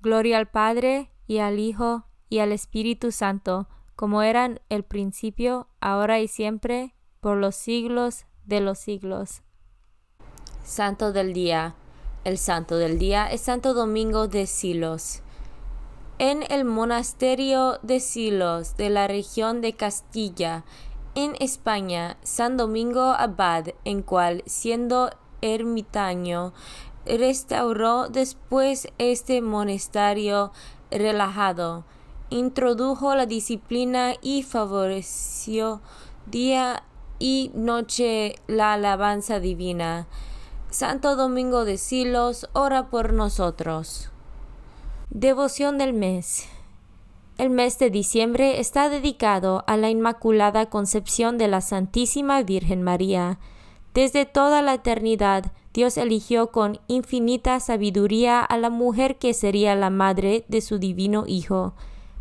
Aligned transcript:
Gloria 0.00 0.38
al 0.38 0.48
Padre, 0.48 1.10
y 1.26 1.38
al 1.38 1.58
Hijo, 1.58 2.04
y 2.28 2.38
al 2.38 2.52
Espíritu 2.52 3.12
Santo, 3.12 3.68
como 3.96 4.22
eran 4.22 4.60
el 4.68 4.84
principio, 4.84 5.68
ahora 5.80 6.20
y 6.20 6.28
siempre, 6.28 6.94
por 7.20 7.36
los 7.36 7.56
siglos 7.56 8.26
de 8.44 8.60
los 8.60 8.78
siglos. 8.78 9.42
Santo 10.64 11.12
del 11.12 11.32
Día. 11.32 11.74
El 12.24 12.38
Santo 12.38 12.76
del 12.76 12.98
Día 12.98 13.26
es 13.26 13.40
Santo 13.40 13.74
Domingo 13.74 14.28
de 14.28 14.46
Silos. 14.46 15.22
En 16.18 16.44
el 16.50 16.64
monasterio 16.64 17.78
de 17.82 18.00
Silos 18.00 18.76
de 18.76 18.90
la 18.90 19.08
región 19.08 19.60
de 19.60 19.72
Castilla, 19.72 20.64
en 21.14 21.34
España, 21.40 22.18
San 22.22 22.56
Domingo 22.56 23.00
Abad, 23.00 23.68
en 23.84 24.02
cual, 24.02 24.42
siendo 24.46 25.10
ermitaño, 25.40 26.52
restauró 27.16 28.08
después 28.08 28.88
este 28.98 29.40
monasterio 29.40 30.52
relajado, 30.90 31.84
introdujo 32.30 33.14
la 33.14 33.26
disciplina 33.26 34.14
y 34.20 34.42
favoreció 34.42 35.80
día 36.26 36.82
y 37.18 37.50
noche 37.54 38.36
la 38.46 38.74
alabanza 38.74 39.40
divina. 39.40 40.06
Santo 40.70 41.16
Domingo 41.16 41.64
de 41.64 41.78
Silos, 41.78 42.48
ora 42.52 42.90
por 42.90 43.14
nosotros. 43.14 44.10
Devoción 45.10 45.78
del 45.78 45.94
mes. 45.94 46.46
El 47.38 47.50
mes 47.50 47.78
de 47.78 47.88
diciembre 47.88 48.60
está 48.60 48.88
dedicado 48.90 49.64
a 49.66 49.76
la 49.76 49.88
Inmaculada 49.88 50.66
Concepción 50.66 51.38
de 51.38 51.48
la 51.48 51.60
Santísima 51.60 52.42
Virgen 52.42 52.82
María. 52.82 53.38
Desde 53.94 54.26
toda 54.26 54.60
la 54.60 54.74
eternidad, 54.74 55.52
Dios 55.74 55.96
eligió 55.96 56.50
con 56.50 56.80
infinita 56.88 57.60
sabiduría 57.60 58.40
a 58.40 58.56
la 58.56 58.70
mujer 58.70 59.16
que 59.18 59.34
sería 59.34 59.74
la 59.74 59.90
madre 59.90 60.44
de 60.48 60.60
su 60.60 60.78
divino 60.78 61.24
Hijo, 61.26 61.74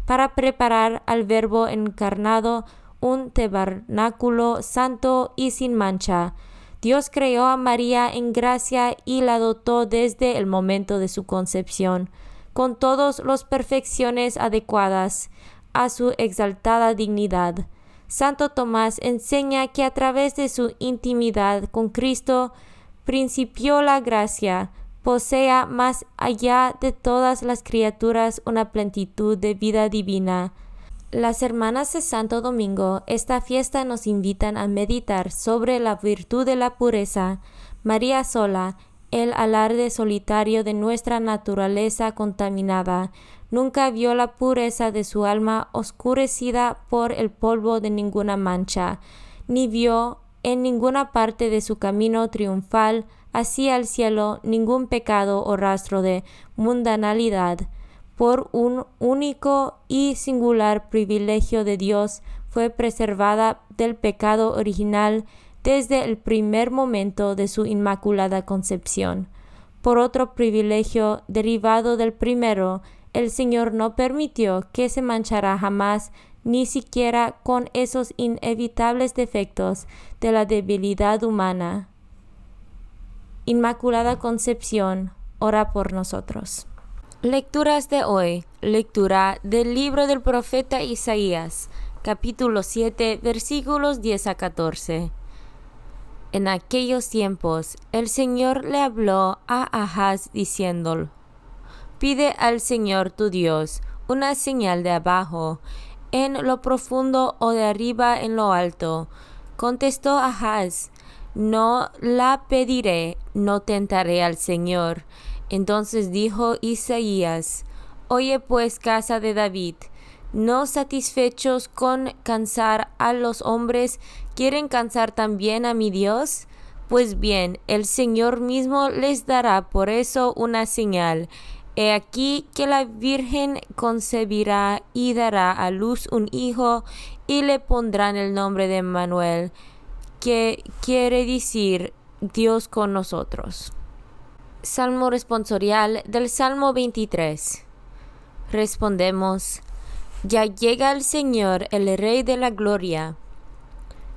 para 0.06 0.36
preparar 0.36 1.04
al 1.06 1.24
Verbo 1.24 1.68
encarnado 1.68 2.66
un 3.00 3.32
tabernáculo 3.32 4.62
santo 4.62 5.34
y 5.36 5.52
sin 5.52 5.74
mancha. 5.74 6.34
Dios 6.82 7.10
creó 7.10 7.46
a 7.46 7.58
María 7.58 8.10
en 8.10 8.34
gracia 8.34 8.96
y 9.06 9.22
la 9.22 9.40
dotó 9.40 9.86
desde 9.86 10.38
el 10.38 10.46
momento 10.46 11.00
de 11.00 11.08
su 11.08 11.26
concepción, 11.26 12.10
con 12.54 12.76
todas 12.76 13.20
las 13.20 13.44
perfecciones 13.44 14.38
adecuadas 14.38 15.30
a 15.74 15.90
su 15.90 16.14
exaltada 16.18 16.94
dignidad. 16.94 17.68
Santo 18.08 18.50
Tomás 18.50 19.00
enseña 19.04 19.68
que 19.68 19.84
a 19.84 19.92
través 19.92 20.36
de 20.36 20.50
su 20.50 20.74
intimidad 20.80 21.66
con 21.70 21.90
Cristo 21.90 22.54
principió 23.08 23.82
la 23.82 24.02
gracia, 24.02 24.72
posea 25.02 25.66
más 25.66 26.06
allá 26.18 26.76
de 26.82 26.92
todas 26.92 27.42
las 27.42 27.64
criaturas 27.64 28.42
una 28.46 28.74
plenitud 28.74 29.38
de 29.38 29.54
vida 29.54 29.88
divina. 29.88 30.52
Las 31.12 31.42
hermanas 31.42 31.94
de 31.94 32.02
Santo 32.02 32.42
Domingo, 32.42 33.04
esta 33.08 33.40
fiesta 33.40 33.86
nos 33.86 34.08
invitan 34.08 34.58
a 34.58 34.68
meditar 34.68 35.32
sobre 35.32 35.80
la 35.80 35.96
virtud 35.96 36.46
de 36.46 36.58
la 36.58 36.76
pureza, 36.76 37.40
María 37.82 38.26
sola, 38.26 38.76
el 39.12 39.32
alarde 39.32 39.90
solitario 39.90 40.66
de 40.66 40.74
nuestra 40.74 41.22
naturaleza 41.22 42.12
contaminada, 42.12 43.14
nunca 43.52 43.90
vio 43.90 44.16
la 44.16 44.36
pureza 44.36 44.92
de 44.92 45.06
su 45.06 45.24
alma 45.24 45.70
oscurecida 45.72 46.80
por 46.90 47.14
el 47.14 47.30
polvo 47.30 47.80
de 47.80 47.90
ninguna 47.90 48.36
mancha, 48.36 49.00
ni 49.48 49.70
vio 49.70 50.20
en 50.44 50.62
ninguna 50.62 51.12
parte 51.12 51.50
de 51.50 51.62
su 51.62 51.78
camino 51.78 52.30
triunfal 52.30 53.06
hacia 53.34 53.76
el 53.76 53.86
cielo 53.86 54.40
ningún 54.44 54.88
pecado 54.88 55.44
o 55.44 55.58
rastro 55.58 56.02
de 56.02 56.24
mundanalidad. 56.56 57.60
Por 58.16 58.50
un 58.52 58.86
único 59.00 59.78
y 59.88 60.16
singular 60.16 60.90
privilegio 60.90 61.64
de 61.64 61.78
Dios 61.78 62.22
fue 62.50 62.70
preservada 62.70 63.62
del 63.78 63.96
pecado 63.96 64.54
original 64.56 65.26
desde 65.64 66.04
el 66.04 66.18
primer 66.18 66.72
momento 66.72 67.36
de 67.36 67.48
su 67.48 67.66
inmaculada 67.66 68.46
concepción. 68.46 69.28
Por 69.82 70.00
otro 70.00 70.34
privilegio 70.34 71.22
derivado 71.28 71.98
del 71.98 72.14
primero, 72.14 72.82
el 73.14 73.30
Señor 73.30 73.74
no 73.74 73.96
permitió 73.96 74.68
que 74.72 74.90
se 74.90 75.02
manchara 75.02 75.58
jamás 75.58 76.12
ni 76.48 76.66
siquiera 76.66 77.36
con 77.44 77.70
esos 77.74 78.14
inevitables 78.16 79.14
defectos 79.14 79.86
de 80.22 80.32
la 80.32 80.46
debilidad 80.46 81.22
humana. 81.24 81.90
Inmaculada 83.44 84.18
Concepción, 84.18 85.12
ora 85.40 85.74
por 85.74 85.92
nosotros. 85.92 86.66
Lecturas 87.22 87.90
de 87.90 88.06
hoy. 88.06 88.46
Lectura 88.62 89.40
del 89.44 89.76
libro 89.76 90.08
del 90.08 90.22
profeta 90.22 90.82
Isaías, 90.82 91.70
capítulo 92.02 92.64
7, 92.64 93.20
versículos 93.22 94.02
10 94.02 94.28
a 94.28 94.36
14. 94.36 95.12
En 96.32 96.48
aquellos 96.48 97.10
tiempos 97.10 97.76
el 97.92 98.08
Señor 98.08 98.64
le 98.64 98.80
habló 98.80 99.40
a 99.48 99.64
Ahaz 99.64 100.32
diciendo, 100.32 101.10
Pide 102.00 102.34
al 102.38 102.62
Señor 102.62 103.12
tu 103.12 103.30
Dios 103.30 103.82
una 104.08 104.36
señal 104.36 104.84
de 104.84 104.92
abajo, 104.92 105.60
en 106.26 106.46
lo 106.46 106.62
profundo 106.62 107.36
o 107.40 107.52
de 107.52 107.64
arriba 107.64 108.22
en 108.22 108.36
lo 108.36 108.54
alto. 108.54 109.08
Contestó 109.56 110.18
Ahaz, 110.18 110.92
No 111.36 111.90
la 112.00 112.44
pediré, 112.50 113.18
no 113.34 113.62
tentaré 113.62 114.24
al 114.24 114.38
Señor. 114.38 115.04
Entonces 115.50 116.12
dijo 116.12 116.56
Isaías, 116.62 117.66
Oye 118.08 118.40
pues, 118.40 118.80
casa 118.80 119.20
de 119.20 119.34
David, 119.34 119.76
no 120.34 120.66
satisfechos 120.66 121.68
con 121.68 122.14
cansar 122.24 122.90
a 122.98 123.14
los 123.14 123.42
hombres, 123.42 124.00
¿quieren 124.36 124.68
cansar 124.68 125.12
también 125.12 125.66
a 125.66 125.74
mi 125.74 125.90
Dios? 125.90 126.48
Pues 126.90 127.20
bien, 127.20 127.60
el 127.68 127.86
Señor 127.86 128.40
mismo 128.40 128.90
les 128.90 129.26
dará 129.26 129.70
por 129.70 129.90
eso 129.90 130.34
una 130.36 130.66
señal. 130.66 131.28
He 131.80 131.94
aquí 131.94 132.48
que 132.56 132.66
la 132.66 132.86
Virgen 132.86 133.62
concebirá 133.76 134.82
y 134.94 135.14
dará 135.14 135.52
a 135.52 135.70
luz 135.70 136.08
un 136.12 136.28
hijo 136.32 136.84
y 137.28 137.44
le 137.44 137.60
pondrán 137.60 138.16
el 138.16 138.34
nombre 138.34 138.68
de 138.68 138.82
Manuel, 138.82 139.52
que 140.20 140.64
quiere 140.82 141.24
decir 141.28 141.94
Dios 142.20 142.68
con 142.68 142.94
nosotros. 142.94 143.74
Salmo 144.64 145.12
responsorial 145.12 146.02
del 146.08 146.30
Salmo 146.30 146.74
23. 146.74 147.64
Respondemos, 148.52 149.62
ya 150.24 150.46
llega 150.46 150.92
el 150.92 151.04
Señor, 151.04 151.68
el 151.70 151.96
Rey 151.96 152.24
de 152.24 152.38
la 152.38 152.50
Gloria. 152.50 153.18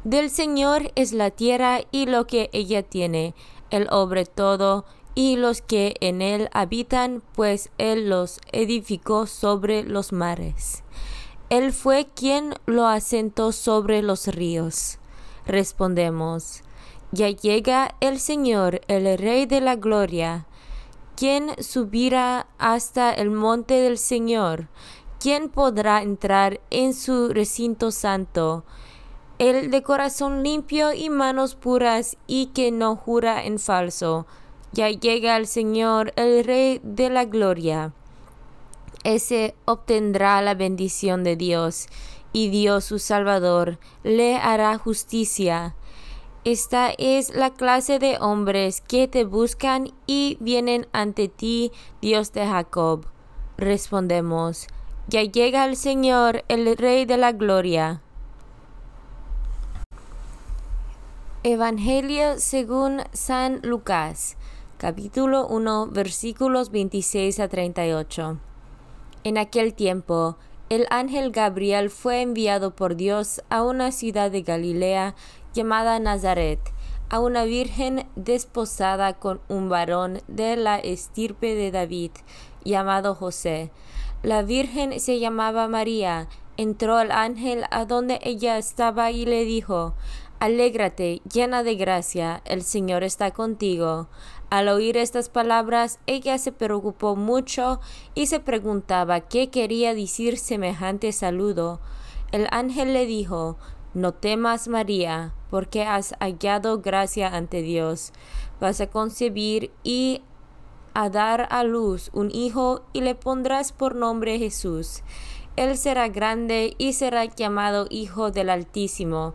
Del 0.04 0.30
Señor 0.30 0.92
es 0.94 1.12
la 1.12 1.30
tierra 1.30 1.80
y 1.90 2.06
lo 2.06 2.26
que 2.26 2.48
ella 2.54 2.82
tiene, 2.82 3.34
el 3.68 3.86
obre 3.90 4.24
todo 4.24 4.86
y 5.14 5.36
los 5.36 5.62
que 5.62 5.96
en 6.00 6.22
él 6.22 6.48
habitan, 6.52 7.22
pues 7.34 7.70
él 7.78 8.08
los 8.08 8.40
edificó 8.52 9.26
sobre 9.26 9.82
los 9.82 10.12
mares. 10.12 10.82
Él 11.48 11.72
fue 11.72 12.06
quien 12.14 12.54
lo 12.66 12.86
asentó 12.86 13.52
sobre 13.52 14.02
los 14.02 14.28
ríos. 14.28 14.98
Respondemos, 15.46 16.62
ya 17.12 17.28
llega 17.28 17.94
el 18.00 18.20
Señor, 18.20 18.82
el 18.88 19.18
Rey 19.18 19.46
de 19.46 19.60
la 19.60 19.76
Gloria. 19.76 20.46
¿Quién 21.16 21.50
subirá 21.62 22.46
hasta 22.58 23.12
el 23.12 23.30
monte 23.30 23.74
del 23.74 23.98
Señor? 23.98 24.68
¿quién 25.20 25.50
podrá 25.50 26.02
entrar 26.02 26.60
en 26.70 26.94
su 26.94 27.28
recinto 27.28 27.92
santo? 27.92 28.64
El 29.38 29.70
de 29.70 29.82
corazón 29.82 30.42
limpio 30.42 30.92
y 30.92 31.10
manos 31.10 31.54
puras 31.54 32.16
y 32.26 32.46
que 32.46 32.72
no 32.72 32.96
jura 32.96 33.44
en 33.44 33.58
falso. 33.58 34.26
Ya 34.72 34.88
llega 34.90 35.36
el 35.36 35.46
Señor, 35.46 36.12
el 36.16 36.44
Rey 36.44 36.80
de 36.82 37.10
la 37.10 37.24
Gloria. 37.24 37.92
Ese 39.02 39.54
obtendrá 39.64 40.40
la 40.42 40.54
bendición 40.54 41.24
de 41.24 41.36
Dios, 41.36 41.88
y 42.32 42.48
Dios 42.50 42.84
su 42.84 42.98
Salvador 42.98 43.78
le 44.04 44.36
hará 44.36 44.78
justicia. 44.78 45.74
Esta 46.44 46.90
es 46.96 47.34
la 47.34 47.50
clase 47.50 47.98
de 47.98 48.16
hombres 48.18 48.80
que 48.80 49.08
te 49.08 49.24
buscan 49.24 49.92
y 50.06 50.38
vienen 50.40 50.86
ante 50.92 51.28
ti, 51.28 51.72
Dios 52.00 52.32
de 52.32 52.46
Jacob. 52.46 53.06
Respondemos, 53.58 54.68
ya 55.08 55.22
llega 55.22 55.64
el 55.64 55.76
Señor, 55.76 56.44
el 56.48 56.76
Rey 56.76 57.04
de 57.04 57.16
la 57.16 57.32
Gloria. 57.32 58.00
Evangelio 61.42 62.38
según 62.38 63.02
San 63.12 63.60
Lucas, 63.62 64.36
capítulo 64.80 65.46
1, 65.46 65.88
versículos 65.88 66.70
26 66.70 67.38
a 67.40 67.48
38. 67.48 68.38
En 69.24 69.36
aquel 69.36 69.74
tiempo, 69.74 70.38
el 70.70 70.86
ángel 70.88 71.32
Gabriel 71.32 71.90
fue 71.90 72.22
enviado 72.22 72.74
por 72.74 72.96
Dios 72.96 73.42
a 73.50 73.62
una 73.62 73.92
ciudad 73.92 74.30
de 74.30 74.40
Galilea 74.40 75.14
llamada 75.52 76.00
Nazaret, 76.00 76.60
a 77.10 77.20
una 77.20 77.44
virgen 77.44 78.06
desposada 78.16 79.18
con 79.18 79.42
un 79.48 79.68
varón 79.68 80.22
de 80.28 80.56
la 80.56 80.78
estirpe 80.78 81.54
de 81.54 81.70
David, 81.70 82.12
llamado 82.64 83.14
José 83.14 83.70
la 84.22 84.42
Virgen 84.42 85.00
se 85.00 85.18
llamaba 85.18 85.66
María. 85.66 86.28
Entró 86.58 87.00
el 87.00 87.10
ángel 87.10 87.64
a 87.70 87.86
donde 87.86 88.20
ella 88.22 88.58
estaba 88.58 89.10
y 89.10 89.24
le 89.24 89.46
dijo, 89.46 89.94
Alégrate, 90.40 91.20
llena 91.30 91.62
de 91.62 91.74
gracia, 91.74 92.40
el 92.46 92.62
Señor 92.62 93.04
está 93.04 93.30
contigo. 93.30 94.08
Al 94.48 94.68
oír 94.68 94.96
estas 94.96 95.28
palabras, 95.28 95.98
ella 96.06 96.38
se 96.38 96.50
preocupó 96.50 97.14
mucho 97.14 97.78
y 98.14 98.24
se 98.24 98.40
preguntaba 98.40 99.20
qué 99.20 99.50
quería 99.50 99.94
decir 99.94 100.38
semejante 100.38 101.12
saludo. 101.12 101.78
El 102.32 102.46
ángel 102.52 102.94
le 102.94 103.04
dijo, 103.04 103.58
No 103.92 104.14
temas, 104.14 104.66
María, 104.66 105.34
porque 105.50 105.82
has 105.82 106.14
hallado 106.20 106.80
gracia 106.80 107.28
ante 107.28 107.60
Dios. 107.60 108.14
Vas 108.62 108.80
a 108.80 108.86
concebir 108.88 109.70
y 109.82 110.22
a 110.94 111.10
dar 111.10 111.48
a 111.50 111.64
luz 111.64 112.08
un 112.14 112.30
hijo 112.34 112.80
y 112.94 113.02
le 113.02 113.14
pondrás 113.14 113.72
por 113.72 113.94
nombre 113.94 114.38
Jesús. 114.38 115.02
Él 115.56 115.76
será 115.76 116.08
grande 116.08 116.74
y 116.78 116.94
será 116.94 117.26
llamado 117.26 117.86
Hijo 117.90 118.30
del 118.30 118.48
Altísimo. 118.48 119.34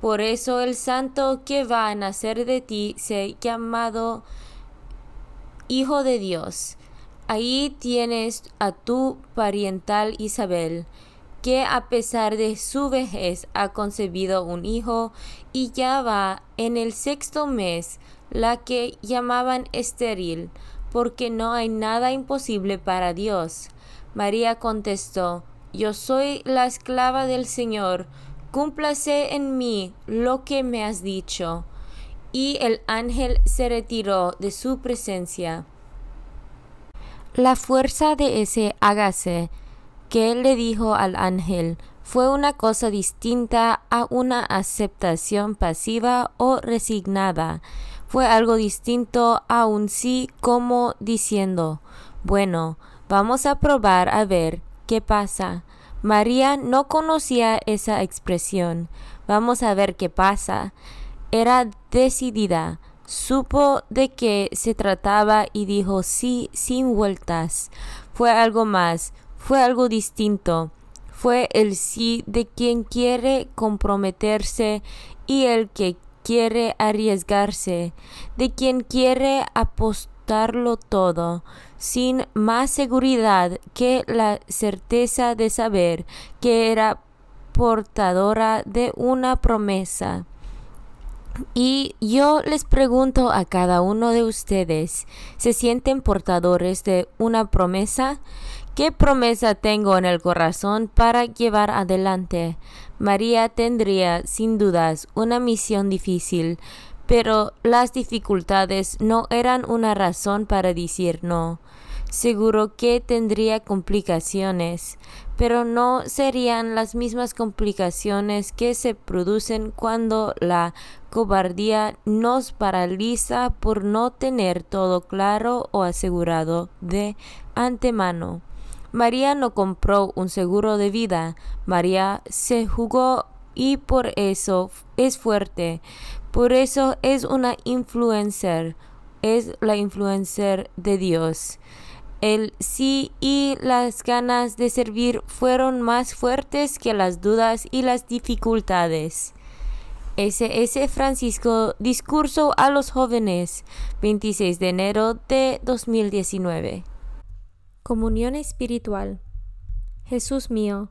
Por 0.00 0.20
eso 0.20 0.60
el 0.60 0.74
santo 0.74 1.42
que 1.44 1.64
va 1.64 1.88
a 1.88 1.94
nacer 1.94 2.46
de 2.46 2.60
ti 2.60 2.94
se 2.96 3.36
llamado 3.40 4.22
Hijo 5.68 6.02
de 6.02 6.18
Dios. 6.18 6.76
Ahí 7.28 7.76
tienes 7.78 8.44
a 8.58 8.72
tu 8.72 9.18
pariental 9.34 10.14
Isabel, 10.18 10.86
que 11.42 11.62
a 11.62 11.88
pesar 11.88 12.36
de 12.36 12.56
su 12.56 12.90
vejez 12.90 13.46
ha 13.54 13.72
concebido 13.72 14.42
un 14.42 14.64
hijo 14.64 15.12
y 15.52 15.70
ya 15.70 16.02
va 16.02 16.42
en 16.56 16.76
el 16.76 16.92
sexto 16.92 17.46
mes 17.46 18.00
la 18.30 18.56
que 18.56 18.98
llamaban 19.02 19.68
estéril, 19.72 20.50
porque 20.90 21.30
no 21.30 21.52
hay 21.52 21.68
nada 21.68 22.10
imposible 22.10 22.78
para 22.78 23.14
Dios. 23.14 23.68
María 24.14 24.58
contestó, 24.58 25.44
Yo 25.72 25.94
soy 25.94 26.42
la 26.44 26.66
esclava 26.66 27.26
del 27.26 27.46
Señor, 27.46 28.06
cúmplase 28.50 29.34
en 29.34 29.58
mí 29.58 29.94
lo 30.06 30.44
que 30.44 30.62
me 30.62 30.84
has 30.84 31.02
dicho. 31.02 31.64
Y 32.32 32.58
el 32.60 32.80
ángel 32.86 33.40
se 33.44 33.68
retiró 33.68 34.32
de 34.38 34.50
su 34.50 34.78
presencia. 34.78 35.64
La 37.34 37.56
fuerza 37.56 38.16
de 38.16 38.42
ese 38.42 38.76
hágase 38.80 39.50
que 40.08 40.32
él 40.32 40.42
le 40.42 40.56
dijo 40.56 40.94
al 40.94 41.16
ángel 41.16 41.78
fue 42.02 42.28
una 42.28 42.52
cosa 42.52 42.90
distinta 42.90 43.82
a 43.90 44.06
una 44.10 44.40
aceptación 44.40 45.54
pasiva 45.54 46.32
o 46.36 46.60
resignada 46.60 47.62
fue 48.10 48.26
algo 48.26 48.56
distinto 48.56 49.44
a 49.46 49.66
un 49.66 49.88
sí 49.88 50.28
como 50.40 50.96
diciendo, 50.98 51.80
bueno, 52.24 52.76
vamos 53.08 53.46
a 53.46 53.60
probar 53.60 54.08
a 54.08 54.24
ver 54.24 54.62
qué 54.88 55.00
pasa. 55.00 55.62
María 56.02 56.56
no 56.56 56.88
conocía 56.88 57.60
esa 57.66 58.02
expresión. 58.02 58.88
Vamos 59.28 59.62
a 59.62 59.74
ver 59.74 59.96
qué 59.96 60.08
pasa. 60.08 60.72
Era 61.30 61.68
decidida. 61.90 62.80
Supo 63.06 63.82
de 63.90 64.10
qué 64.10 64.48
se 64.52 64.74
trataba 64.74 65.46
y 65.52 65.66
dijo 65.66 66.02
sí 66.02 66.48
sin 66.52 66.94
vueltas. 66.94 67.70
Fue 68.14 68.30
algo 68.30 68.64
más, 68.64 69.12
fue 69.36 69.60
algo 69.62 69.88
distinto. 69.88 70.70
Fue 71.10 71.48
el 71.52 71.76
sí 71.76 72.22
de 72.26 72.46
quien 72.46 72.84
quiere 72.84 73.48
comprometerse 73.54 74.82
y 75.26 75.46
el 75.46 75.68
que 75.68 75.96
quiere 76.22 76.76
arriesgarse, 76.78 77.92
de 78.36 78.50
quien 78.52 78.80
quiere 78.80 79.44
todo, 80.88 81.42
sin 81.76 82.26
más 82.34 82.70
seguridad 82.70 83.58
que 83.74 84.04
la 84.06 84.38
certeza 84.46 85.34
de 85.34 85.50
saber 85.50 86.06
que 86.40 86.70
era 86.70 87.00
portadora 87.52 88.62
de 88.64 88.92
una 88.94 89.36
promesa. 89.36 90.26
Y 91.54 91.96
yo 92.00 92.42
les 92.42 92.64
pregunto 92.64 93.32
a 93.32 93.44
cada 93.44 93.80
uno 93.80 94.10
de 94.10 94.22
ustedes, 94.22 95.06
¿se 95.36 95.52
sienten 95.52 96.00
portadores 96.00 96.84
de 96.84 97.08
una 97.18 97.50
promesa? 97.50 98.20
¿Qué 98.76 98.92
promesa 98.92 99.56
tengo 99.56 99.98
en 99.98 100.04
el 100.04 100.20
corazón 100.20 100.88
para 100.88 101.24
llevar 101.24 101.70
adelante? 101.70 102.56
María 102.98 103.48
tendría, 103.48 104.24
sin 104.26 104.58
dudas, 104.58 105.08
una 105.14 105.40
misión 105.40 105.88
difícil, 105.88 106.58
pero 107.10 107.54
las 107.64 107.92
dificultades 107.92 108.96
no 109.00 109.26
eran 109.30 109.68
una 109.68 109.94
razón 109.94 110.46
para 110.46 110.72
decir 110.72 111.18
no. 111.22 111.58
Seguro 112.08 112.76
que 112.76 113.00
tendría 113.00 113.58
complicaciones, 113.58 114.96
pero 115.36 115.64
no 115.64 116.02
serían 116.06 116.76
las 116.76 116.94
mismas 116.94 117.34
complicaciones 117.34 118.52
que 118.52 118.74
se 118.74 118.94
producen 118.94 119.72
cuando 119.72 120.36
la 120.38 120.72
cobardía 121.10 121.98
nos 122.04 122.52
paraliza 122.52 123.50
por 123.58 123.82
no 123.82 124.12
tener 124.12 124.62
todo 124.62 125.00
claro 125.00 125.68
o 125.72 125.82
asegurado 125.82 126.68
de 126.80 127.16
antemano. 127.56 128.40
María 128.92 129.34
no 129.34 129.52
compró 129.52 130.12
un 130.14 130.28
seguro 130.28 130.76
de 130.76 130.90
vida, 130.90 131.34
María 131.66 132.22
se 132.26 132.68
jugó 132.68 133.26
y 133.56 133.78
por 133.78 134.12
eso 134.16 134.70
es 134.96 135.18
fuerte, 135.18 135.80
por 136.30 136.52
eso 136.52 136.96
es 137.02 137.24
una 137.24 137.56
influencer, 137.64 138.76
es 139.22 139.56
la 139.60 139.76
influencer 139.76 140.70
de 140.76 140.98
Dios. 140.98 141.58
El 142.20 142.52
sí 142.60 143.12
y 143.20 143.56
las 143.60 144.02
ganas 144.02 144.56
de 144.56 144.70
servir 144.70 145.22
fueron 145.26 145.80
más 145.80 146.14
fuertes 146.14 146.78
que 146.78 146.94
las 146.94 147.20
dudas 147.20 147.66
y 147.70 147.82
las 147.82 148.06
dificultades. 148.06 149.34
S.S. 150.16 150.88
Francisco 150.88 151.74
Discurso 151.78 152.52
a 152.58 152.68
los 152.68 152.90
jóvenes 152.90 153.64
26 154.02 154.58
de 154.58 154.68
enero 154.68 155.14
de 155.28 155.60
2019 155.64 156.84
Comunión 157.82 158.34
espiritual 158.34 159.20
Jesús 160.04 160.50
mío, 160.50 160.90